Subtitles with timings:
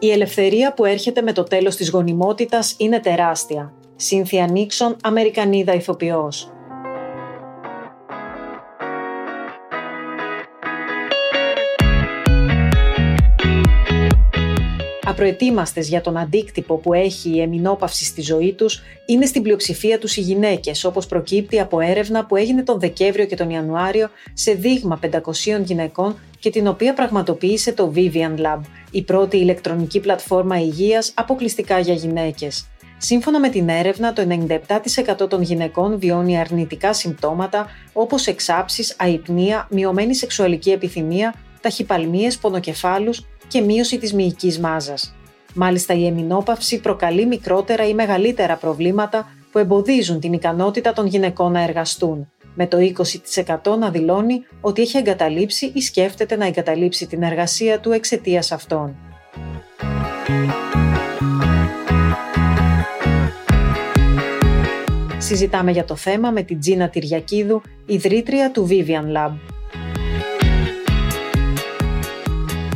[0.00, 3.72] Η ελευθερία που έρχεται με το τέλος της γονιμότητας είναι τεράστια.
[3.96, 6.52] Σύνθια Νίξον, Αμερικανίδα ηθοποιός.
[15.04, 20.16] Απροετοίμαστες για τον αντίκτυπο που έχει η εμεινόπαυση στη ζωή τους είναι στην πλειοψηφία τους
[20.16, 24.98] οι γυναίκες, όπως προκύπτει από έρευνα που έγινε τον Δεκέμβριο και τον Ιανουάριο σε δείγμα
[25.02, 28.60] 500 γυναικών και την οποία πραγματοποίησε το Vivian Lab,
[28.90, 32.66] η πρώτη ηλεκτρονική πλατφόρμα υγείας αποκλειστικά για γυναίκες.
[32.98, 40.14] Σύμφωνα με την έρευνα, το 97% των γυναικών βιώνει αρνητικά συμπτώματα όπως εξάψεις, αϊπνία, μειωμένη
[40.14, 45.14] σεξουαλική επιθυμία, ταχυπαλμίες, πονοκεφάλους και μείωση της μυϊκής μάζας.
[45.54, 51.62] Μάλιστα η εμεινόπαυση προκαλεί μικρότερα ή μεγαλύτερα προβλήματα που εμποδίζουν την ικανότητα των γυναικών να
[51.62, 52.78] εργαστούν, με το
[53.72, 58.96] 20% να δηλώνει ότι έχει εγκαταλείψει ή σκέφτεται να εγκαταλείψει την εργασία του εξαιτίας αυτών.
[65.18, 69.57] Συζητάμε για το θέμα με την Τζίνα Τυριακίδου, ιδρύτρια του Vivian Lab.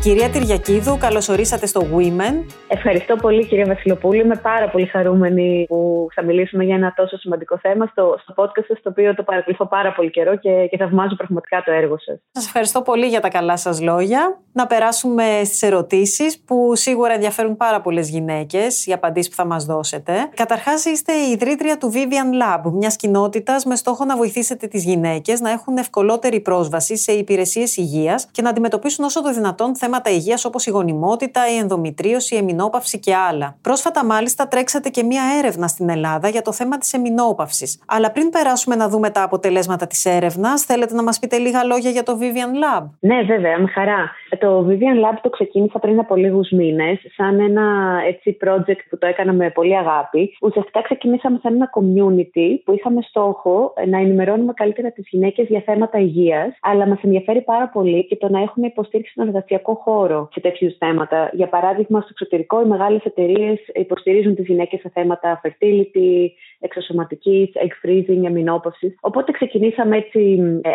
[0.03, 2.45] Κυρία Τυριακίδου, καλώ ορίσατε στο Women.
[2.69, 4.20] Ευχαριστώ πολύ, κυρία Βασιλοπούλη.
[4.20, 8.64] Είμαι πάρα πολύ χαρούμενη που θα μιλήσουμε για ένα τόσο σημαντικό θέμα στο, στο podcast
[8.69, 12.19] σας, το οποίο το παρακολουθώ πάρα πολύ καιρό και, και θαυμάζω πραγματικά το έργο σας.
[12.30, 14.41] Σας ευχαριστώ πολύ για τα καλά σας λόγια.
[14.53, 19.64] Να περάσουμε στις ερωτήσεις που σίγουρα ενδιαφέρουν πάρα πολλές γυναίκες, οι απαντήσεις που θα μας
[19.64, 20.12] δώσετε.
[20.34, 25.41] Καταρχάς, είστε η ιδρύτρια του Vivian Lab, μιας κοινότητας με στόχο να βοηθήσετε τις γυναίκες
[25.41, 30.11] να έχουν ευκολότερη πρόσβαση σε υπηρεσίες υγείας και να αντιμετωπίσουν όσο το δυνατόν θέματα θέματα
[30.11, 33.57] υγείας όπως η γονιμότητα, η ενδομητρίωση, η εμινόπαυση και άλλα.
[33.62, 37.83] Πρόσφατα, μάλιστα, τρέξατε και μία έρευνα στην Ελλάδα για το θέμα της εμινόπαυσης.
[37.87, 41.91] Αλλά πριν περάσουμε να δούμε τα αποτελέσματα της έρευνας, θέλετε να μας πείτε λίγα λόγια
[41.91, 44.11] για το Vivian Lab; Ναι, βέβαια, με χαρά.
[44.39, 47.67] Το Vivian Lab το ξεκίνησα πριν από λίγους μήνες, σαν ένα
[48.07, 50.36] έτσι project που το έκανα με πολύ αγάπη.
[50.41, 55.98] Ουσιαστικά ξεκινήσαμε σαν ένα community που είχαμε στόχο να ενημερώνουμε καλύτερα τις γυναίκες για θέματα
[55.98, 60.41] υγείας, αλλά μας ενδιαφέρει πάρα πολύ και το να έχουν υποστήριξη στον εργασιακό χώρο σε
[60.41, 61.31] τέτοιους θέματα.
[61.33, 66.27] Για παράδειγμα, στο εξωτερικό, οι μεγάλες εταιρείες υποστηρίζουν τις γυναίκες σε θέματα fertility,
[66.61, 68.97] εξωσωματικής, egg freezing, αμυνόπαυσης.
[69.01, 70.20] Οπότε ξεκινήσαμε έτσι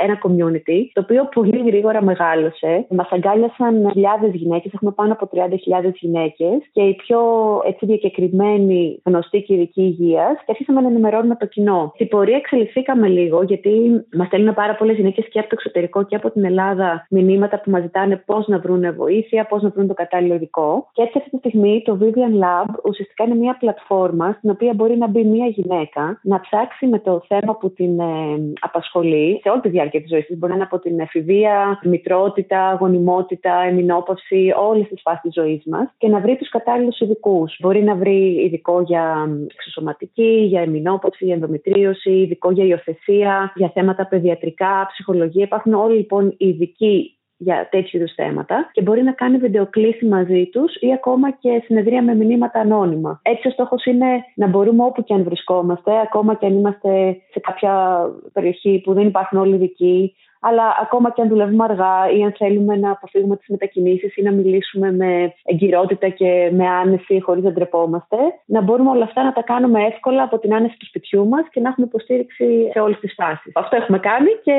[0.06, 2.86] ένα community, το οποίο πολύ γρήγορα μεγάλωσε.
[2.90, 7.20] Μας αγκάλιασαν χιλιάδες γυναίκες, έχουμε πάνω από 30.000 γυναίκες και οι πιο
[7.66, 11.92] έτσι διακεκριμένοι γνωστοί και ειδικοί υγείας και αρχίσαμε να ενημερώνουμε το κοινό.
[11.94, 13.72] Στην πορεία εξελιχθήκαμε λίγο, γιατί
[14.14, 17.70] μας στέλνουν πάρα πολλές γυναίκες και από το εξωτερικό και από την Ελλάδα μηνύματα που
[17.72, 20.90] μας ζητάνε πώς να βρουν βοήθεια, πώς να βρουν το κατάλληλο ειδικό.
[20.92, 24.98] Και έτσι αυτή τη στιγμή το Vivian Lab ουσιαστικά είναι μια πλατφόρμα στην οποία μπορεί
[24.98, 28.04] να μπει μια γυναίκα γυναίκα να ψάξει με το θέμα που την ε,
[28.60, 30.38] απασχολεί σε όλη τη διάρκεια της ζωής της.
[30.38, 35.88] Μπορεί να είναι από την εφηβεία, μητρότητα, γονιμότητα, εμεινόπαυση, όλες τις φάσεις της ζωής μας
[35.98, 37.58] και να βρει τους κατάλληλους ειδικούς.
[37.60, 44.08] Μπορεί να βρει ειδικό για εξωσωματική, για εμεινόπαυση, για ενδομητρίωση, ειδικό για υιοθεσία, για θέματα
[44.08, 45.44] παιδιατρικά, ψυχολογία.
[45.44, 50.76] Υπάρχουν όλοι λοιπόν ειδικοί για τέτοιου είδους θέματα και μπορεί να κάνει βιντεοκλήση μαζί τους
[50.80, 53.20] ή ακόμα και συνεδρία με μηνύματα ανώνυμα.
[53.24, 54.06] Έτσι, ο στόχος είναι
[54.36, 58.02] να μπορούμε όπου και αν βρισκόμαστε, ακόμα και αν είμαστε σε κάποια
[58.34, 62.76] περιοχή που δεν υπάρχουν όλοι ειδικοί, αλλά ακόμα και αν δουλεύουμε αργά ή αν θέλουμε
[62.76, 68.18] να αποφύγουμε τις μετακινήσεις ή να μιλήσουμε με εγκυρότητα και με άνεση χωρίς να ντρεπόμαστε,
[68.46, 71.60] να μπορούμε όλα αυτά να τα κάνουμε εύκολα από την άνεση του σπιτιού μας και
[71.60, 73.52] να έχουμε υποστήριξη σε όλες τις φάσεις.
[73.56, 74.54] Αυτό έχουμε κάνει και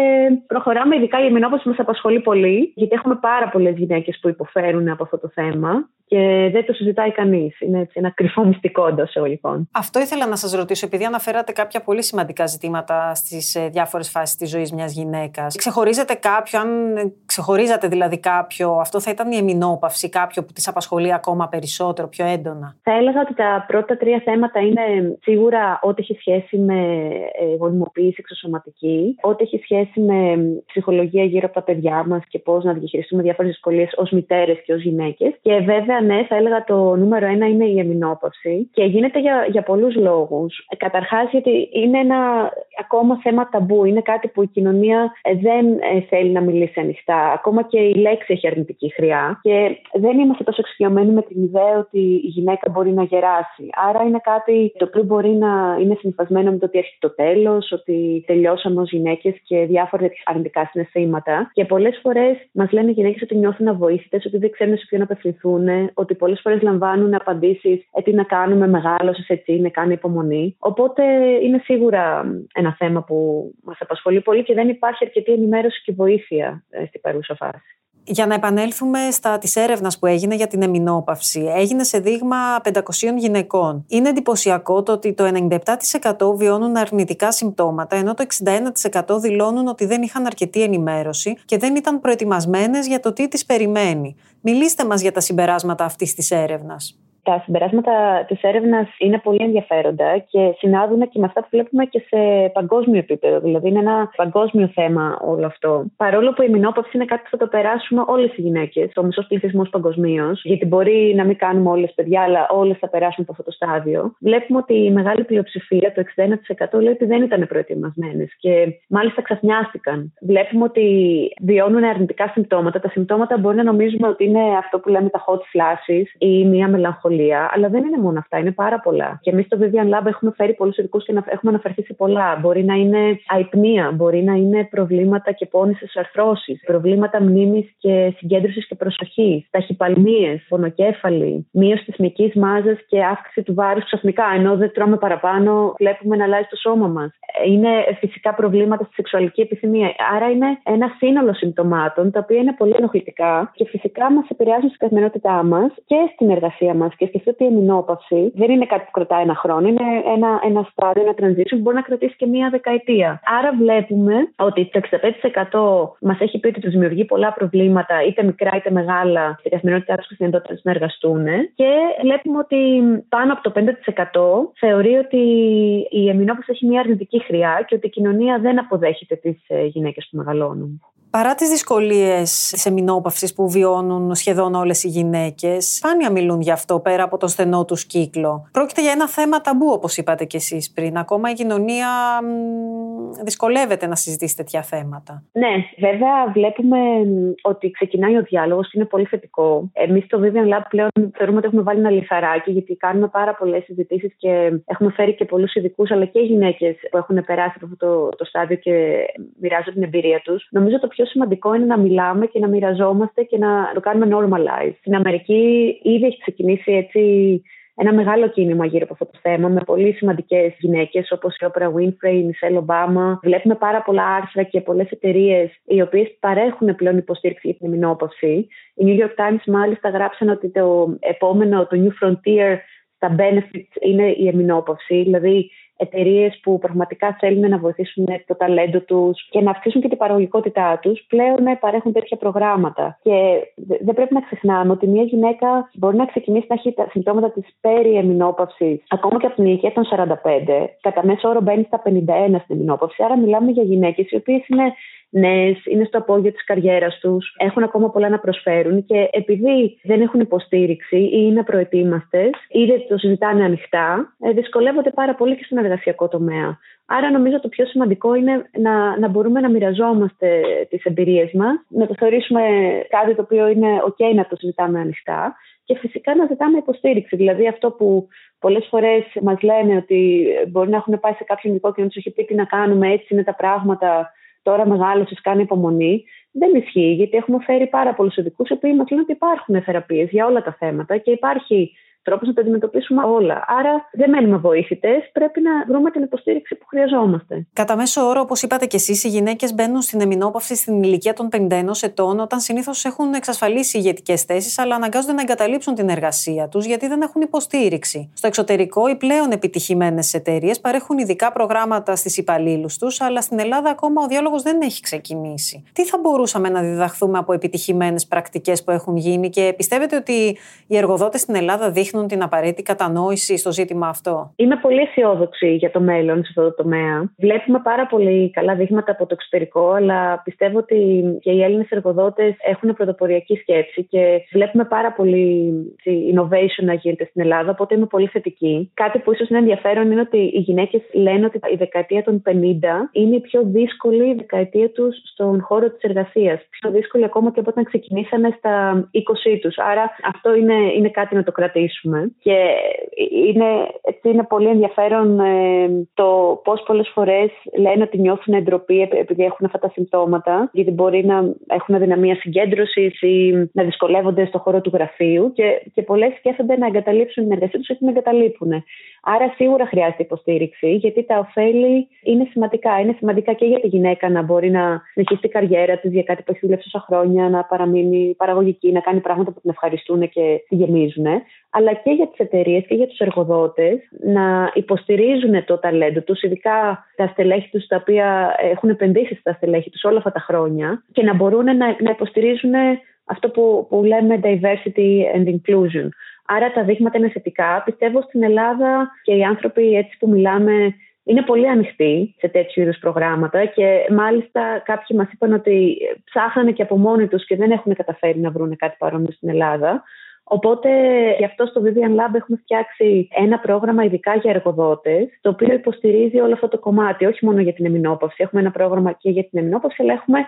[0.47, 0.97] προχωράμε.
[0.97, 5.19] Ειδικά η εμεινόπωση μας απασχολεί πολύ, γιατί έχουμε πάρα πολλές γυναίκες που υποφέρουν από αυτό
[5.19, 7.61] το θέμα και δεν το συζητάει κανείς.
[7.61, 9.69] Είναι έτσι ένα κρυφό μυστικό εντός εισαγωγικών.
[9.72, 14.37] Αυτό ήθελα να σας ρωτήσω, επειδή αναφέρατε κάποια πολύ σημαντικά ζητήματα στις ε, διάφορες φάσεις
[14.37, 15.55] της ζωής μιας γυναίκας.
[15.69, 16.71] Ξεχωρίζετε κάποιο, αν
[17.27, 22.27] ξεχωρίζατε δηλαδή κάποιο, αυτό θα ήταν η εμεινόπαυση, κάποιο που τη απασχολεί ακόμα περισσότερο, πιο
[22.27, 24.83] έντονα; Θα έλεγα ότι τα πρώτα τρία θέματα είναι
[25.23, 26.79] σίγουρα ό,τι έχει σχέση με
[27.41, 32.65] ε, γονιμοποίηση εξωσωματική, ό,τι έχει σχέση με ψυχολογία γύρω από τα παιδιά μας και πώς
[32.65, 35.32] να διαχειριστούμε διάφορες δυσκολίες ως μητέρες και ως γυναίκες.
[35.43, 39.62] Και βέβαια ναι, θα έλεγα το νούμερο ένα είναι η εμεινόπαυση και γίνεται για, για
[39.62, 40.67] πολλούς λόγους.
[40.69, 45.96] Ε, καταρχάς γιατί είναι ένα ακόμα θέμα ταμπού, είναι κάτι που η κοινωνία ε, δεν
[45.96, 47.32] ε, θέλει να μιλήσει ανοιχτά.
[47.32, 51.78] Ακόμα και η λέξη έχει αρνητική χρειά και δεν είμαστε τόσο εξοικειωμένοι με την ιδέα
[51.78, 53.66] ότι η γυναίκα μπορεί να γεράσει.
[53.88, 57.72] Άρα είναι κάτι το οποίο μπορεί να είναι συμφασμένο με το ότι έρχεται το τέλος,
[57.72, 61.50] ότι τελειώσαμε ως γυναίκες και διάφορα αρνητικά συναισθήματα.
[61.52, 65.02] Και πολλές φορές μας λένε οι γυναίκες ότι νιώθουν αβοήθητες, ότι δεν ξέρουν σε ποιον
[65.02, 70.56] απευθυνθούν, ότι πολλές φορές λαμβάνουν απαντήσεις ε, τι να κάνουμε, μεγάλωσες έτσι είναι, κάνει υπομονή.
[70.58, 71.02] Οπότε
[71.43, 72.25] είναι σίγουρα
[72.55, 77.00] ένα θέμα που μας απασχολεί πολύ και δεν υπάρχει αρκετή ενημέρωση και βοήθεια ε, στην
[77.00, 77.62] παρούσα φάση.
[78.11, 82.81] Για να επανέλθουμε στα της έρευνας που έγινε για την εμινόπαυση, έγινε σε δείγμα 500
[83.17, 83.85] γυναικών.
[83.89, 85.49] Είναι εντυπωσιακό το ότι το
[86.21, 88.25] 97% βιώνουν αρνητικά συμπτώματα, ενώ το
[89.09, 93.44] 61% δηλώνουν ότι δεν είχαν αρκετή ενημέρωση και δεν ήταν προετοιμασμένες για το τι τις
[93.44, 94.17] περιμένει.
[94.41, 96.99] Μιλήστε μας για τα συμπεράσματα αυτής της έρευνας
[97.29, 102.03] τα συμπεράσματα της έρευνας είναι πολύ ενδιαφέροντα και συνάδουν και με αυτά που βλέπουμε και
[102.09, 103.41] σε παγκόσμιο επίπεδο.
[103.41, 105.85] Δηλαδή, είναι ένα παγκόσμιο θέμα όλο αυτό.
[105.97, 109.27] Παρόλο που η μηνόπαυση είναι κάτι που θα το περάσουμε όλες οι γυναίκες, ο μισός
[109.27, 113.45] πληθυσμός παγκοσμίως, γιατί μπορεί να μην κάνουμε όλες παιδιά, αλλά όλες θα περάσουν από αυτό
[113.45, 114.13] το στάδιο.
[114.21, 118.53] Βλέπουμε ότι η μεγάλη πλειοψηφία, το 61%, λέει ότι δεν ήταν προετοιμασμένες και
[118.89, 120.13] μάλιστα ξαφνιάστηκαν.
[120.21, 120.87] Βλέπουμε ότι
[121.41, 122.81] βιώνουν αρνητικά συμπτώματα.
[122.81, 126.69] Τα συμπτώματα μπορεί να νομίζουμε ότι είναι αυτό που λέμε τα hot flashes ή μια
[126.69, 127.17] μελαγχολία
[127.55, 129.19] αλλά δεν είναι μόνο αυτά, είναι πάρα πολλά.
[129.23, 132.38] Και εμείς στο Vivian Lab έχουμε φέρει πολλούς ειδικούς και έχουμε αναφερθεί σε πολλά.
[132.41, 138.67] Μπορεί να είναι αϊπνία, μπορεί να είναι προβλήματα και πόνισε αρθρώσεις, προβλήματα μνήμης και συγκέντρωσης
[138.67, 144.25] και προσοχής, ταχυπαλμίες, πονοκέφαλη, μείωση της μυκής μάζας και αύξηση του βάρους ξαφνικά.
[144.35, 147.11] Ενώ δεν τρώμε παραπάνω, βλέπουμε να αλλάζει το σώμα μας.
[147.47, 147.69] Είναι
[147.99, 149.94] φυσικά προβλήματα στη σεξουαλική επιθυμία.
[150.15, 154.79] Άρα είναι ένα σύνολο συμπτωμάτων τα οποία είναι πολύ ενοχλητικά και φυσικά μας επηρεάζουν στην
[154.79, 158.90] καθημερινότητά μας και στην εργασία μας και σκεφτείτε ότι η εμεινόπαυση δεν είναι κάτι που
[158.90, 159.69] κρατάει ένα χρόνο.
[159.69, 163.20] Είναι ένα, ένα στάδιο, ένα transition που μπορεί να κρατήσει και μία δεκαετία.
[163.38, 164.81] Άρα βλέπουμε ότι το
[166.00, 169.96] 65% μας έχει πει ότι τους δημιουργεί πολλά προβλήματα, είτε μικρά είτε μεγάλα, στην καθημερινότητά
[169.96, 171.25] τους και στην εντότητα τους να εργαστούν.
[171.55, 171.70] Και
[172.02, 172.56] βλέπουμε ότι
[173.08, 175.22] πάνω από το 5% θεωρεί ότι
[175.90, 180.08] η εμεινόπαυση έχει μία αρνητική χρειά και ότι η κοινωνία δεν αποδέχεται τις ε, γυναίκες
[180.10, 180.81] που μεγαλώνουν.
[181.10, 186.81] Παρά τις δυσκολίες τη εμεινόπαυση που βιώνουν σχεδόν όλες οι γυναίκες, σπάνια μιλούν γι' αυτό
[186.81, 188.49] πέρα από το στενό τους κύκλο.
[188.52, 190.96] Πρόκειται για ένα θέμα ταμπού, όπως είπατε κι εσείς πριν.
[190.99, 191.88] Ακόμα η κοινωνία
[193.25, 195.22] δυσκολεύεται να συζητήσει τέτοια θέματα.
[195.32, 196.78] Ναι, βέβαια βλέπουμε
[197.43, 199.70] ότι ξεκινάει ο διάλογος και είναι πολύ θετικό.
[199.72, 203.64] Εμείς στο Vivian Lab πλέον θεωρούμε ότι έχουμε βάλει ένα λιθαράκι, γιατί κάνουμε πάρα πολλές
[203.64, 207.87] συζητήσεις και έχουμε φέρει και πολλούς ειδικούς, αλλά και γυναίκες που έχουν περάσει από αυτό
[207.87, 208.72] το, το στάδιο και
[209.40, 210.49] μοιράζονται την εμπειρία τους.
[210.50, 214.75] Νομίζω το πιο σημαντικό είναι να μιλάμε και να μοιραζόμαστε και να το κάνουμε normalize.
[214.79, 215.43] Στην Αμερική
[215.83, 217.03] ήδη έχει ξεκινήσει έτσι
[217.75, 221.73] ένα μεγάλο κίνημα γύρω από αυτό το θέμα με πολύ σημαντικές γυναίκες όπως η Oprah
[221.77, 223.19] Winfrey, η Michelle Obama.
[223.23, 228.49] Βλέπουμε πάρα πολλά άρθρα και πολλές εταιρείες οι οποίες παρέχουν πλέον υποστήριξη για την εμεινόπαυση.
[228.75, 232.56] Οι New York Times μάλιστα γράψαν ότι το επόμενο, το New Frontier
[232.97, 235.03] στα benefits είναι η εμεινόπαυση.
[235.03, 239.97] Δηλαδή εταιρείες που πραγματικά θέλουν να βοηθήσουν το ταλέντο τους και να αυξήσουν και την
[239.97, 242.99] παραγωγικότητά τους, πλέον παρέχουν τέτοια προγράμματα.
[243.03, 243.17] Και
[243.57, 247.45] δεν πρέπει να ξεχνάμε ότι μια γυναίκα μπορεί να ξεκινήσει να έχει τα συμπτώματα της
[247.61, 250.69] πέρι εμεινόπαυση ακόμα και από την ηλικία των 45.
[250.81, 251.91] Κατά μέσο όρο μπαίνει στα 51
[252.43, 253.03] στην εμεινόπαυση.
[253.03, 254.73] Άρα μιλάμε για γυναίκες οι οποίες είναι
[255.10, 260.00] νέες, είναι στο απόγειο της καριέρας τους, έχουν ακόμα πολλά να προσφέρουν και επειδή δεν
[260.00, 265.44] έχουν υποστήριξη ή είναι προετοίμαστες ή δεν το συζητάνε ανοιχτά, ε, δυσκολεύονται πάρα πολύ και
[265.44, 266.58] στον εργασιακό τομέα.
[266.87, 271.87] Άρα νομίζω το πιο σημαντικό είναι να, να μπορούμε να μοιραζόμαστε τις εμπειρίες μας, να
[271.87, 272.40] το θεωρήσουμε
[272.88, 277.16] κάτι το οποίο είναι ok να το συζητάμε ανοιχτά και φυσικά να ζητάμε υποστήριξη.
[277.16, 278.08] Δηλαδή αυτό που
[278.38, 281.96] πολλές φορές μας λένε ότι μπορεί να έχουν πάει σε κάποιον ειδικό και να τους
[281.96, 284.12] έχει πει τι να κάνουμε, έτσι είναι τα πράγματα,
[284.48, 286.05] τώρα μεγάλωσες, κάνει υπομονή.
[286.32, 290.08] Δεν ισχύει, γιατί έχουμε φέρει πάρα πολλούς ειδικούς οι οποίοι μας λένε ότι υπάρχουν θεραπείες
[290.10, 291.72] για όλα τα θέματα και υπάρχει
[292.08, 293.44] τρόπο να τα αντιμετωπίσουμε όλα.
[293.46, 297.46] Άρα δεν μένουμε βοήθητες, πρέπει να βρούμε την υποστήριξη που χρειαζόμαστε.
[297.53, 301.29] Κατά μέσο όρο, όπως είπατε και εσείς, οι γυναίκες μπαίνουν στην εμινόπαυση στην ηλικία των
[301.32, 306.65] 51 ετών, όταν συνήθως έχουν εξασφαλίσει ηγετικές θέσεις, αλλά αναγκάζονται να εγκαταλείψουν την εργασία τους
[306.65, 308.10] γιατί δεν έχουν υποστήριξη.
[308.15, 313.70] Στο εξωτερικό, οι πλέον επιτυχημένες εταιρείες παρέχουν ειδικά προγράμματα στις υπαλλήλους τους, αλλά στην Ελλάδα
[313.70, 315.65] ακόμα ο διάλογος δεν έχει ξεκινήσει.
[315.72, 320.36] Τι θα μπορούσαμε να διδαχθούμε από επιτυχημένες πρακτικές που έχουν γίνει και πιστεύετε ότι
[320.67, 325.55] οι εργοδότες στην Ελλάδα δείχνουν δείχνουν την απαραίτητη κατανόηση στο ζήτημα αυτό; Είμαι πολύ αισιόδοξη
[325.55, 327.12] για το μέλλον σε αυτό το τομέα.
[327.17, 330.78] Βλέπουμε πάρα πολύ καλά δείγματα από το εξωτερικό, αλλά πιστεύω ότι
[331.20, 335.52] και οι Έλληνες εργοδότες έχουν πρωτοποριακή σκέψη και βλέπουμε πάρα πολύ
[336.14, 338.70] innovation να γίνεται στην Ελλάδα, οπότε είμαι πολύ θετική.
[338.74, 342.32] Κάτι που ίσως είναι ενδιαφέρον είναι ότι οι γυναίκες λένε ότι η δεκαετία των 50
[342.93, 346.40] είναι η πιο δύσκολη δεκαετία τους στον χώρο της εργασίας.
[346.50, 349.58] Πιο δύσκολη ακόμα και από όταν ξεκινήσανε στα 20 τους.
[349.58, 352.13] Άρα αυτό είναι, είναι κάτι να το κρατήσουμε επιστρέψουμε.
[352.19, 352.37] Και
[353.27, 353.44] είναι,
[353.82, 359.47] έτσι είναι πολύ ενδιαφέρον ε, το πώς πολλές φορές λένε ότι νιώθουν εντροπή επειδή έχουν
[359.47, 364.70] αυτά τα συμπτώματα, γιατί μπορεί να έχουν αδυναμία συγκέντρωσης ή να δυσκολεύονται στο χώρο του
[364.75, 365.32] γραφείου.
[365.35, 368.65] Και, και πολλές σκέφτονται να εγκαταλείψουν την εργασία τους ή να εγκαταλείπουν.
[369.03, 372.81] Άρα σίγουρα χρειάζεται υποστήριξη, γιατί τα ωφέλη είναι σημαντικά.
[372.81, 376.23] Είναι σημαντικά και για τη γυναίκα να μπορεί να συνεχίσει την καριέρα της για κάτι
[376.23, 380.44] που έχει δουλέψει τόσα χρόνια, να παραμείνει παραγωγική, να κάνει πράγματα που την ευχαριστούν και
[380.49, 381.06] τη γεμίζουν.
[381.51, 386.87] Αλλά και για τις εταιρείες και για τους εργοδότες να υποστηρίζουν το ταλέντο τους, ειδικά
[386.96, 391.03] τα στελέχη τους, τα οποία έχουν επενδύσει στα στελέχη τους όλα αυτά τα χρόνια, και
[391.03, 392.53] να μπορούν να, να υποστηρίζουν
[393.05, 395.89] αυτό που, που λέμε diversity and inclusion.
[396.27, 397.63] Άρα τα δείγματα είναι θετικά.
[397.65, 402.79] Πιστεύω στην Ελλάδα και οι άνθρωποι έτσι που μιλάμε είναι πολύ ανοιχτοί σε τέτοιου είδους
[402.79, 407.75] προγράμματα και μάλιστα κάποιοι μας είπαν ότι ψάχνανε και από μόνοι τους και δεν έχουν
[407.75, 409.82] καταφέρει να βρουν κάτι παρόμοιο στην Ελλάδα.
[410.29, 410.70] Οπότε
[411.19, 416.20] γι' αυτό στο Vivian Lab έχουμε φτιάξει ένα πρόγραμμα ειδικά για εργοδότες, το οποίο υποστηρίζει
[416.20, 418.17] όλο αυτό το κομμάτι, όχι μόνο για την εμινόπαυση.
[418.19, 420.19] Έχουμε ένα πρόγραμμα και για την εμινόπαυση, αλλά έχουμε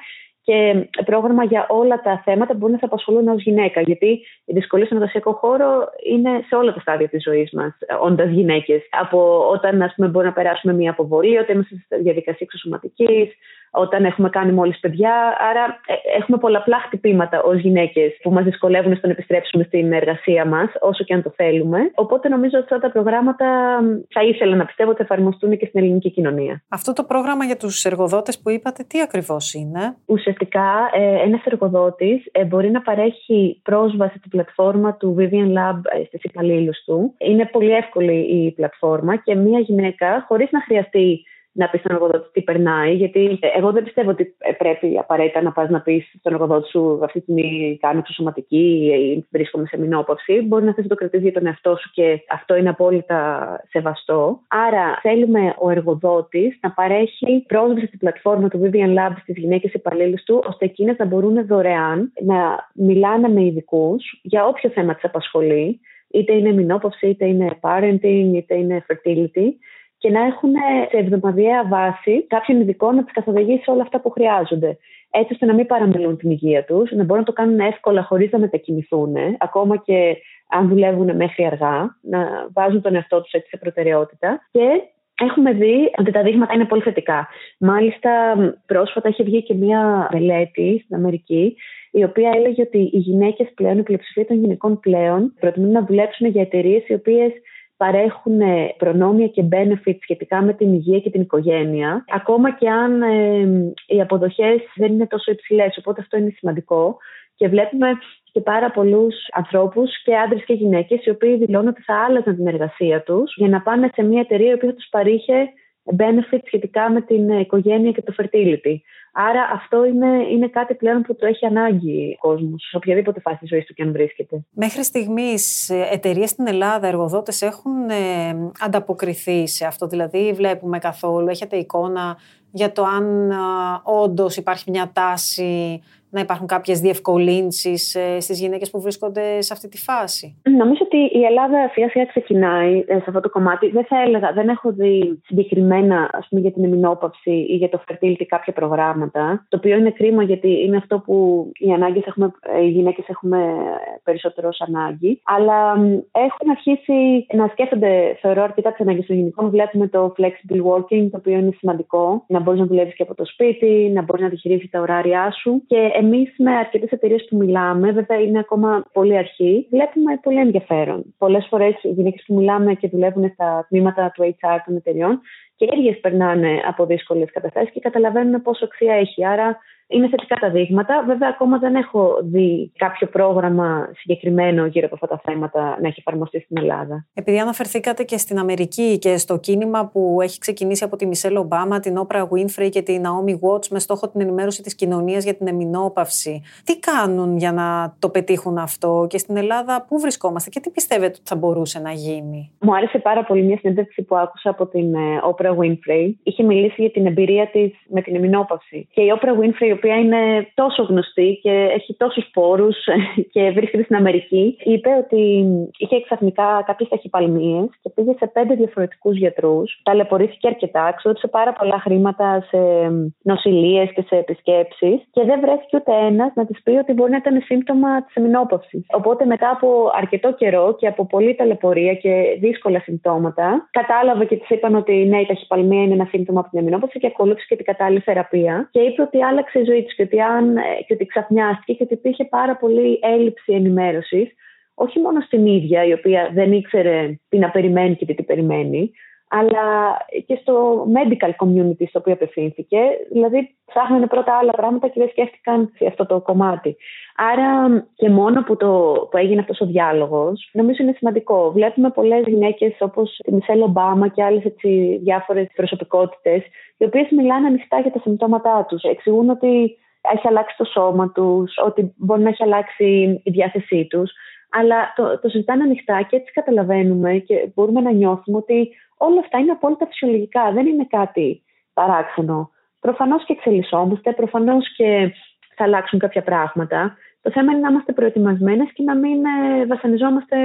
[0.43, 3.81] και πρόγραμμα για όλα τα θέματα που μπορεί να σε απασχολούν ως γυναίκα.
[3.81, 4.11] Γιατί
[4.45, 8.83] η δυσκολία στον εργασιακό χώρο είναι σε όλα τα στάδια της ζωής μας, όντας γυναίκες.
[8.91, 13.29] Από όταν ας πούμε, μπορεί να περάσουμε μια αποβολή, όταν είμαστε στη διαδικασία εξωσωματικής,
[13.71, 15.37] όταν έχουμε κάνει μόλις παιδιά.
[15.51, 20.45] Άρα ε, έχουμε πολλαπλά χτυπήματα ως γυναίκες που μας δυσκολεύουν στο να επιστρέψουμε στην εργασία
[20.45, 21.91] μας, όσο και αν το θέλουμε.
[21.95, 25.81] Οπότε νομίζω ότι αυτά τα προγράμματα θα ήθελα να πιστεύω ότι θα εφαρμοστούν και στην
[25.81, 26.63] ελληνική κοινωνία.
[26.69, 32.29] Αυτό το πρόγραμμα για τους εργοδότες που είπατε, τι ακριβώς είναι; Ουσιαστικά, ε, ένας εργοδότης
[32.33, 37.15] ε, μπορεί να παρέχει πρόσβαση στην πλατφόρμα του Vivian Lab στις υπαλλήλους του.
[37.19, 42.31] Είναι πολύ εύκολη η πλατφόρμα και μία γυναίκα, χωρίς να χρειαστεί να πεις στον εργοδότη
[42.33, 46.69] τι περνάει, γιατί εγώ δεν πιστεύω ότι πρέπει απαραίτητα να πας να πεις στον εργοδότη
[46.69, 50.41] σου αυτή τη στιγμή κάνω εξωσωματική ή βρίσκομαι σε μηνόπαυση.
[50.41, 53.21] Μπορεί να θες να το κρατήσεις για τον εαυτό σου και αυτό είναι απόλυτα
[53.69, 54.41] σεβαστό.
[54.49, 60.23] Άρα θέλουμε ο εργοδότης να παρέχει πρόσβαση στην πλατφόρμα του Vivian Lab στις γυναίκες υπαλλήλους
[60.23, 65.81] του, ώστε εκείνες να μπορούν δωρεάν να μιλάνε με ειδικούς για όποιο θέμα τις απασχολεί,
[66.11, 69.47] είτε είναι μηνόπαυση, είτε είναι parenting, είτε είναι fertility
[70.01, 70.53] και να έχουν
[70.91, 74.79] σε εβδομαδιαία βάση κάποιον ειδικό να τις καθοδηγήσει όλα αυτά που χρειάζονται.
[75.11, 78.31] Έτσι ώστε να μην παραμελούν την υγεία τους, να μπορούν να το κάνουν εύκολα χωρίς
[78.31, 80.17] να μετακινηθούν, ακόμα και
[80.49, 84.41] αν δουλεύουν μέχρι αργά, να βάζουν τον εαυτό τους έτσι σε προτεραιότητα.
[84.51, 84.67] Και
[85.25, 87.29] έχουμε δει ότι τα δείγματα είναι πολύ θετικά.
[87.59, 88.11] Μάλιστα,
[88.67, 91.57] πρόσφατα έχει βγει και μία μελέτη στην Αμερική,
[91.91, 96.27] η οποία έλεγε ότι οι γυναίκες πλέον, η πλειοψηφία των γυναικών πλέον, προτιμούν να δουλέψουν
[96.27, 97.33] για εταιρείες οι οποίες
[97.83, 103.03] παρέχουν ε, προνόμια και benefits σχετικά με την υγεία και την οικογένεια, ακόμα και αν
[103.03, 106.97] ε, οι αποδοχές δεν είναι τόσο υψηλές, οπότε αυτό είναι σημαντικό.
[107.35, 107.89] Και βλέπουμε
[108.33, 112.47] και πάρα πολλούς ανθρώπους και άντρες και γυναίκες, οι οποίοι δηλώνουν ότι θα άλλαζαν την
[112.47, 115.53] εργασία τους για να πάνε σε μια εταιρεία η οποία θα τους παρήχε
[115.97, 118.77] benefits σχετικά με την οικογένεια και το fertility.
[119.13, 123.39] Άρα αυτό είναι, είναι κάτι πλέον που το έχει ανάγκη ο κόσμος, σε οποιαδήποτε φάση
[123.39, 124.45] τη ζωής του και αν βρίσκεται.
[124.51, 129.87] Μέχρι στιγμής, εταιρείες στην Ελλάδα, εργοδότες έχουν ε, ανταποκριθεί σε αυτό.
[129.87, 132.19] Δηλαδή, βλέπουμε καθόλου, έχετε εικόνα
[132.53, 133.33] για το αν
[133.83, 139.69] όντως υπάρχει μια τάση να υπάρχουν κάποιες διευκολύνσεις ε, στις γυναίκες που βρίσκονται σε αυτή
[139.69, 143.71] τη φάση; Νομίζω ότι η Ελλάδα σιγά σιγά ξεκινάει ε, σε αυτό το κομμάτι.
[143.71, 147.83] Δεν θα έλεγα, δεν έχω δει συγκεκριμένα ας πούμε, για την εμεινόπαυση ή για το
[147.87, 149.47] fertility κάποια προγράμματα.
[149.49, 153.39] Το οποίο είναι κρίμα γιατί είναι αυτό που οι ανάγκες έχουμε, ε, οι γυναίκες έχουμε
[154.03, 155.21] περισσότερο ως ανάγκη.
[155.25, 155.73] Αλλά
[156.13, 159.51] έχουν αρχίσει να σκέφτονται, θεωρώ, αρκετά τις ανάγκες των γυναικών.
[159.51, 162.25] Βλέπουμε το flexible working, το οποίο είναι σημαντικό.
[162.27, 165.63] Να μπορείς να δουλεύεις και από το σπίτι, να μπορείς να διαχειρίζεις τα ωράρια σου.
[165.67, 171.15] Και εμείς με αρκετές εταιρείες που μιλάμε, βέβαια είναι ακόμα πολύ αρχή, βλέπουμε πολύ ενδιαφέρον.
[171.19, 175.21] Πολλές φορές οι γυναίκες που μιλάμε και δουλεύουν στα τμήματα του HR των εταιριών
[175.57, 179.27] και οι ίδιε περνάνε από δύσκολες καταστάσεις και καταλαβαίνουν πόσο αξία έχει.
[179.27, 179.59] Άρα
[179.91, 181.05] είναι θετικά τα δείγματα.
[181.07, 186.03] Βέβαια, ακόμα δεν έχω δει κάποιο πρόγραμμα συγκεκριμένο γύρω από αυτά τα θέματα να έχει
[186.07, 187.07] εφαρμοστεί στην Ελλάδα.
[187.15, 191.81] Επειδή αναφερθήκατε και στην Αμερική και στο κίνημα που έχει ξεκινήσει από τη Μισελ Ομπάμα,
[191.81, 195.47] την Όπρα Winfrey και την Naomi Watts με στόχο την ενημέρωση της κοινωνίας για την
[195.47, 196.43] εμινόπαυση.
[196.65, 201.07] Τι κάνουν για να το πετύχουν αυτό και στην Ελλάδα, πού βρισκόμαστε και τι πιστεύετε
[201.19, 204.95] ότι θα μπορούσε να γίνει; Μου άρεσε πάρα πολύ μια συνέντευξη που άκουσα από την
[205.23, 206.13] Όπρα ε, Winfrey.
[206.23, 208.89] Είχε μιλήσει για την εμπειρία της με την εμινόπαυση.
[208.93, 210.23] Και η Όπρα Winfrey, οποία είναι
[210.55, 212.77] τόσο γνωστή και έχει τόσους πόρους
[213.35, 215.23] και βρίσκεται στην Αμερική, είπε ότι
[215.79, 219.81] είχε ξαφνικά κάποιες ταχυπαλμίες και πήγε σε πέντε διαφορετικούς γιατρούς.
[219.83, 222.59] Ταλαιπωρήθηκε αρκετά, ξόδεψε πάρα πολλά χρήματα σε
[223.23, 227.17] νοσηλίες και σε επισκέψεις και δεν βρέθηκε ούτε ένας να της πει ότι μπορεί να
[227.17, 228.87] ήταν σύμπτωμα της εμεινόπαυσης.
[228.91, 234.51] Οπότε μετά από αρκετό καιρό και από πολλή ταλαιπωρία και δύσκολα συμπτώματα, κατάλαβε και της
[234.51, 237.65] είπαν ότι ναι, η ταχυπαλμία είναι ένα σύμπτωμα από την εμεινόπαυση και ακολούθησε και την
[237.65, 238.69] κατάλληλη θεραπεία.
[238.73, 241.95] Και είπε ότι άλλαξε η ζωή της και ότι, αν, και ότι ξαφνιάστηκε και ότι
[241.95, 244.29] υπήρχε πάρα πολύ έλλειψη ενημέρωσης,
[244.75, 248.91] όχι μόνο στην ίδια, η οποία δεν ήξερε τι να περιμένει και τι, τι περιμένει,
[249.33, 249.97] αλλά
[250.27, 252.79] και στο medical community στο οποίο απευθύνθηκε.
[253.13, 256.77] Δηλαδή, ψάχνανε πρώτα άλλα πράγματα και δεν σκέφτηκαν σε αυτό το κομμάτι.
[257.17, 257.49] Άρα,
[257.95, 258.69] και μόνο που, το,
[259.11, 261.51] που έγινε αυτός ο διάλογος, νομίζω είναι σημαντικό.
[261.51, 264.43] Βλέπουμε πολλές γυναίκες όπως τη Μισελ Ομπάμα και άλλες
[265.03, 266.43] διάφορες προσωπικότητες,
[266.77, 268.83] οι οποίες μιλάνε ανοιχτά για τα συμπτώματά τους.
[268.83, 269.77] Εξηγούν ότι
[270.15, 274.13] έχει αλλάξει το σώμα τους, ότι μπορεί να έχει αλλάξει η διάθεσή τους.
[274.51, 278.71] Αλλά το, το συζητάνε ανοιχτά και έτσι καταλαβαίνουμε και μπορούμε να νιώθουμε ότι
[279.07, 280.53] όλα αυτά είναι απόλυτα φυσιολογικά.
[280.53, 281.43] Δεν είναι κάτι
[281.73, 282.51] παράξενο.
[282.81, 285.13] Προφανώς και εξελισσόμαστε, προφανώς και
[285.57, 286.97] θα αλλάξουν κάποια πράγματα.
[287.23, 290.37] Το θέμα είναι να είμαστε προετοιμασμένες και να μην ε, βασανιζόμαστε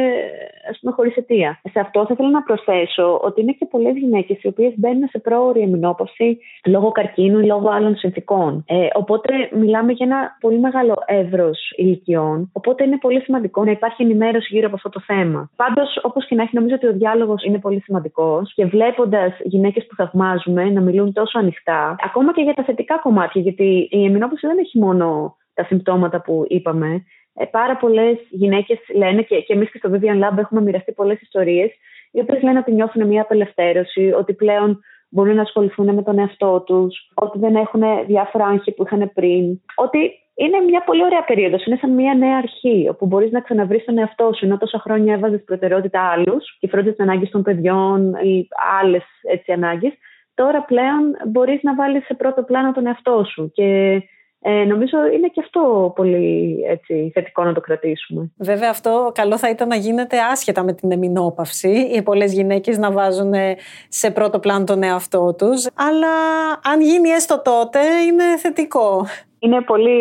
[0.69, 1.59] ας πούμε, χωρίς αιτία.
[1.71, 5.19] Σε αυτό θα ήθελα να προσθέσω ότι είναι και πολλές γυναίκες οι οποίες μπαίνουν σε
[5.19, 8.63] πρόορη εμεινόπαυση λόγω καρκίνου ή λόγω άλλων συνθηκών.
[8.67, 12.49] Ε, οπότε μιλάμε για ένα πολύ μεγάλο εύρος ηλικιών.
[12.53, 15.49] Οπότε είναι πολύ σημαντικό να υπάρχει ενημέρωση γύρω από αυτό το θέμα.
[15.55, 19.85] Πάντως, όπως και να έχει, νομίζω ότι ο διάλογος είναι πολύ σημαντικός και βλέποντας γυναίκες
[19.85, 24.47] που θαυμάζουμε να μιλούν τόσο ανοιχτά, ακόμα και για τα θετικά κομμάτια, γιατί η εμεινόπαυση
[24.47, 27.03] δεν έχει μόνο τα συμπτώματα που είπαμε.
[27.33, 31.21] Ε, πάρα πολλές γυναίκες λένε, και, και εμείς και στο Vivian Lab έχουμε μοιραστεί πολλές
[31.21, 31.71] ιστορίες,
[32.11, 36.63] οι οποίες λένε ότι νιώθουν μια απελευθέρωση, ότι πλέον μπορούν να ασχοληθούν με τον εαυτό
[36.65, 39.61] τους, ότι δεν έχουν διάφορα άγχη που είχαν πριν.
[39.75, 39.99] Ότι
[40.35, 41.65] είναι μια πολύ ωραία περίοδος.
[41.65, 44.45] Είναι σαν μια νέα αρχή, όπου μπορείς να ξαναβρεις τον εαυτό σου.
[44.45, 48.47] Ενώ τόσα χρόνια έβαζες προτεραιότητα άλλους και φρόντιζες τις ανάγκες των παιδιών ή
[48.81, 49.03] άλλες
[49.47, 49.93] ανάγκες.
[50.33, 53.51] Τώρα πλέον μπορείς να βάλεις σε πρώτο πλάνο τον εαυτό σου.
[53.53, 54.01] Και
[54.47, 58.31] ε, νομίζω είναι και αυτό πολύ έτσι, θετικό να το κρατήσουμε.
[58.37, 61.69] Βέβαια αυτό καλό θα ήταν να γίνεται άσχετα με την εμεινόπαυση.
[61.69, 63.33] Οι πολλές γυναίκες να βάζουν
[63.87, 65.67] σε πρώτο πλάνο τον εαυτό τους.
[65.75, 66.13] Αλλά
[66.63, 69.05] αν γίνει έστω τότε είναι θετικό.
[69.39, 69.99] Είναι πολύ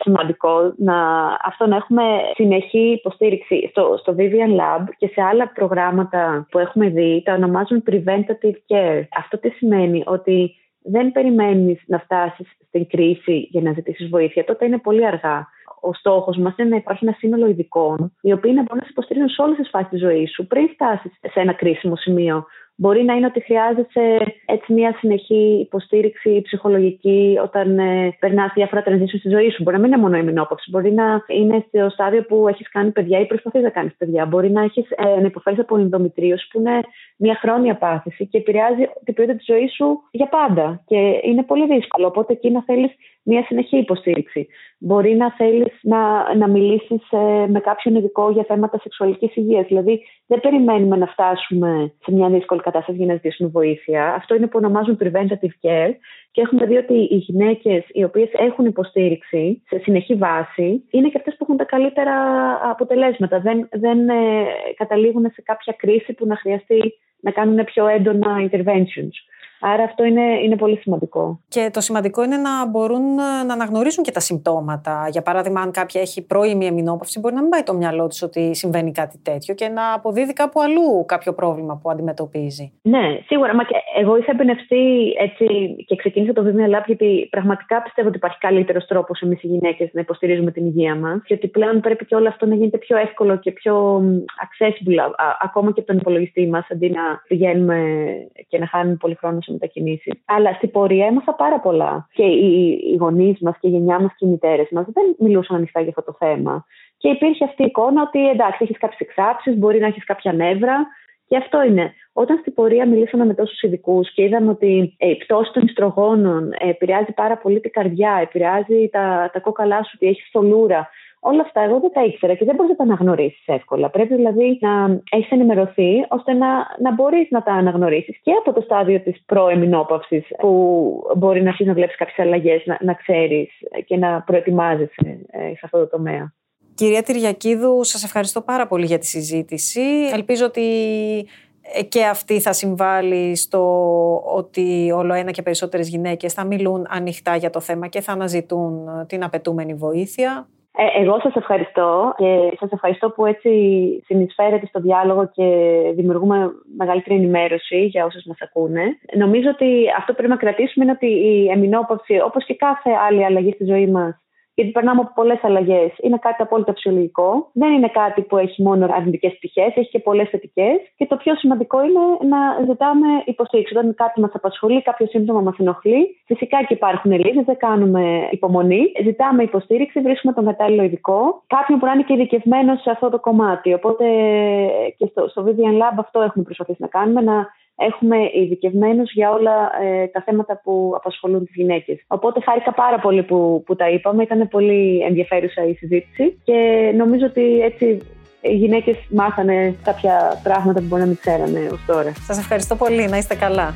[0.00, 0.96] σημαντικό να,
[1.44, 2.02] αυτό να έχουμε
[2.34, 7.82] συνεχή υποστήριξη στο, στο Vivian Lab και σε άλλα προγράμματα που έχουμε δει, τα ονομάζουν
[7.90, 9.02] Preventative Care.
[9.18, 10.54] Αυτό τι σημαίνει; Ότι
[10.90, 15.48] δεν περιμένεις να φτάσεις στην κρίση για να ζητήσεις βοήθεια, τότε είναι πολύ αργά.
[15.80, 18.90] Ο στόχος μας είναι να υπάρχει ένα σύνολο ειδικών, οι οποίοι να μπορούν να σε
[18.90, 22.46] υποστηρίζουν σε όλες τις φάσεις της ζωής σου, πριν φτάσεις σε ένα κρίσιμο σημείο
[22.78, 29.18] Μπορεί να είναι ότι χρειάζεσαι έτσι μια συνεχή υποστήριξη ψυχολογική όταν ε, περνάς διάφορα transition
[29.18, 29.62] στη ζωή σου.
[29.62, 30.70] Μπορεί να μην είναι μόνο η μηνόπαυση.
[30.70, 34.26] Μπορεί να είναι στο στάδιο που έχεις κάνει παιδιά ή προσπαθείς να κάνεις παιδιά.
[34.26, 36.80] Μπορεί να έχεις ε, να υποφέρεις από ενδομητρίωση που είναι
[37.16, 40.82] μια χρόνια πάθηση και επηρεάζει την ποιότητα της ζωής σου για πάντα.
[40.86, 42.06] Και είναι πολύ δύσκολο.
[42.06, 42.90] Οπότε εκεί να θέλεις
[43.28, 44.46] μια συνεχή υποστήριξη.
[44.78, 49.66] Μπορεί να θέλεις να, να μιλήσεις ε, με κάποιον ειδικό για θέματα σεξουαλικής υγείας.
[49.66, 54.14] Δηλαδή, δεν περιμένουμε να φτάσουμε σε μια δύσκολη κατάσταση για να ζητήσουμε βοήθεια.
[54.14, 55.92] Αυτό είναι που ονομάζουν preventative care.
[56.30, 61.18] Και έχουμε δει ότι οι γυναίκες οι οποίες έχουν υποστήριξη σε συνεχή βάση είναι και
[61.18, 62.14] αυτές που έχουν τα καλύτερα
[62.70, 63.40] αποτελέσματα.
[63.40, 64.44] Δεν, δεν ε,
[64.76, 69.16] καταλήγουν σε κάποια κρίση που να χρειαστεί να κάνουν πιο έντονα interventions.
[69.60, 71.40] Άρα αυτό είναι, είναι πολύ σημαντικό.
[71.48, 73.14] Και το σημαντικό είναι να μπορούν
[73.46, 75.08] να αναγνωρίσουν και τα συμπτώματα.
[75.10, 78.54] Για παράδειγμα, αν κάποια έχει πρώιμη εμεινόπαυση, μπορεί να μην πάει το μυαλό της ότι
[78.54, 82.72] συμβαίνει κάτι τέτοιο και να αποδίδει κάπου αλλού κάποιο πρόβλημα που αντιμετωπίζει.
[82.82, 83.54] Ναι, σίγουρα.
[83.54, 85.46] Μα και εγώ είχα εμπνευστεί έτσι
[85.86, 89.88] και ξεκίνησα το Vivian Lab γιατί πραγματικά πιστεύω ότι υπάρχει καλύτερος τρόπος εμείς οι γυναίκες
[89.92, 92.96] να υποστηρίζουμε την υγεία μας και ότι πλέον πρέπει και όλο αυτό να γίνεται πιο
[92.96, 94.02] εύκολο και πιο
[94.46, 97.78] accessible ακόμα και από τον υπολογιστή μας αντί να πηγαίνουμε
[98.48, 100.12] και να χάνουμε πολύ χρόνο σε μετακινήσεις.
[100.24, 102.08] Αλλά στην πορεία έμαθα πάρα πολλά.
[102.12, 105.56] Και οι, οι γονείς μας και η γενιά μας και οι μητέρες μας δεν μιλούσαν
[105.56, 106.64] ανοιχτά για αυτό το θέμα.
[106.96, 110.86] Και υπήρχε αυτή η εικόνα ότι εντάξει, έχεις κάποιες εξάψεις, μπορεί να έχεις κάποια νεύρα.
[111.28, 111.94] Και αυτό είναι.
[112.12, 116.52] Όταν στην πορεία μιλήσαμε με τόσους ειδικούς και είδαμε ότι ε, η πτώση των ιστρογόνων
[116.58, 120.88] επηρεάζει πάρα πολύ την καρδιά, επηρεάζει τα, τα κόκαλά σου, ότι έχεις θολούρα,
[121.20, 123.90] Όλα αυτά εγώ δεν τα ήξερα και δεν μπορείς να τα αναγνωρίσεις εύκολα.
[123.90, 126.46] Πρέπει δηλαδή να έχεις ενημερωθεί ώστε να,
[126.78, 130.50] να μπορείς να τα αναγνωρίσεις και από το στάδιο της προεμινόπαυσης, που
[131.16, 133.48] μπορεί να αρχίσεις να βλέπεις κάποιες αλλαγές, να, να ξέρεις
[133.84, 136.34] και να προετοιμάζεσαι ε, σε αυτό το τομέα.
[136.74, 139.80] Κυρία Τυριακίδου, σας ευχαριστώ πάρα πολύ για τη συζήτηση.
[140.12, 140.62] Ελπίζω ότι
[141.74, 143.62] ε, και αυτή θα συμβάλλει στο
[144.24, 148.88] ότι όλο ένα και περισσότερες γυναίκες θα μιλούν ανοιχτά για το θέμα και θα αναζητούν
[149.06, 150.48] την απαιτούμενη βοήθεια.
[150.78, 153.50] Ε, εγώ σας ευχαριστώ και σας ευχαριστώ που έτσι
[154.04, 155.46] συνεισφέρετε στο διάλογο και
[155.94, 158.82] δημιουργούμε μεγαλύτερη ενημέρωση για όσους μας ακούνε.
[159.16, 163.24] Νομίζω ότι αυτό που πρέπει να κρατήσουμε είναι ότι η εμεινόπαυση, όπως και κάθε άλλη
[163.24, 164.25] αλλαγή στη ζωή μας,
[164.56, 165.90] γιατί περνάμε από πολλές αλλαγές.
[166.00, 167.48] Είναι κάτι απόλυτα φυσιολογικό.
[167.52, 170.76] Δεν είναι κάτι που έχει μόνο αρνητικές πτυχές, έχει και πολλές θετικές.
[170.96, 173.76] Και το πιο σημαντικό είναι να ζητάμε υποστήριξη.
[173.76, 178.82] Όταν κάτι μας απασχολεί, κάποιο σύμπτωμα μας ενοχλεί, φυσικά και υπάρχουν λύσεις, δεν κάνουμε υπομονή.
[179.02, 183.18] Ζητάμε υποστήριξη, βρίσκουμε τον κατάλληλο ειδικό, κάποιον που να είναι και ειδικευμένος σε αυτό το
[183.18, 183.74] κομμάτι.
[183.74, 184.04] Οπότε
[184.96, 189.70] και στο, στο Vivian Lab αυτό έχουμε προσπαθήσει να κάνουμε, να έχουμε ειδικευμένους για όλα
[189.82, 192.04] ε, τα θέματα που απασχολούν τις γυναίκες.
[192.06, 194.22] Οπότε χάρηκα πάρα πολύ που, που τα είπαμε.
[194.22, 198.00] Ήταν πολύ ενδιαφέρουσα η συζήτηση και νομίζω ότι έτσι
[198.40, 202.12] οι γυναίκες μάθανε κάποια πράγματα που μπορεί να μην ξέρανε ως τώρα.
[202.26, 203.08] Σας ευχαριστώ πολύ.
[203.08, 203.74] Να είστε καλά.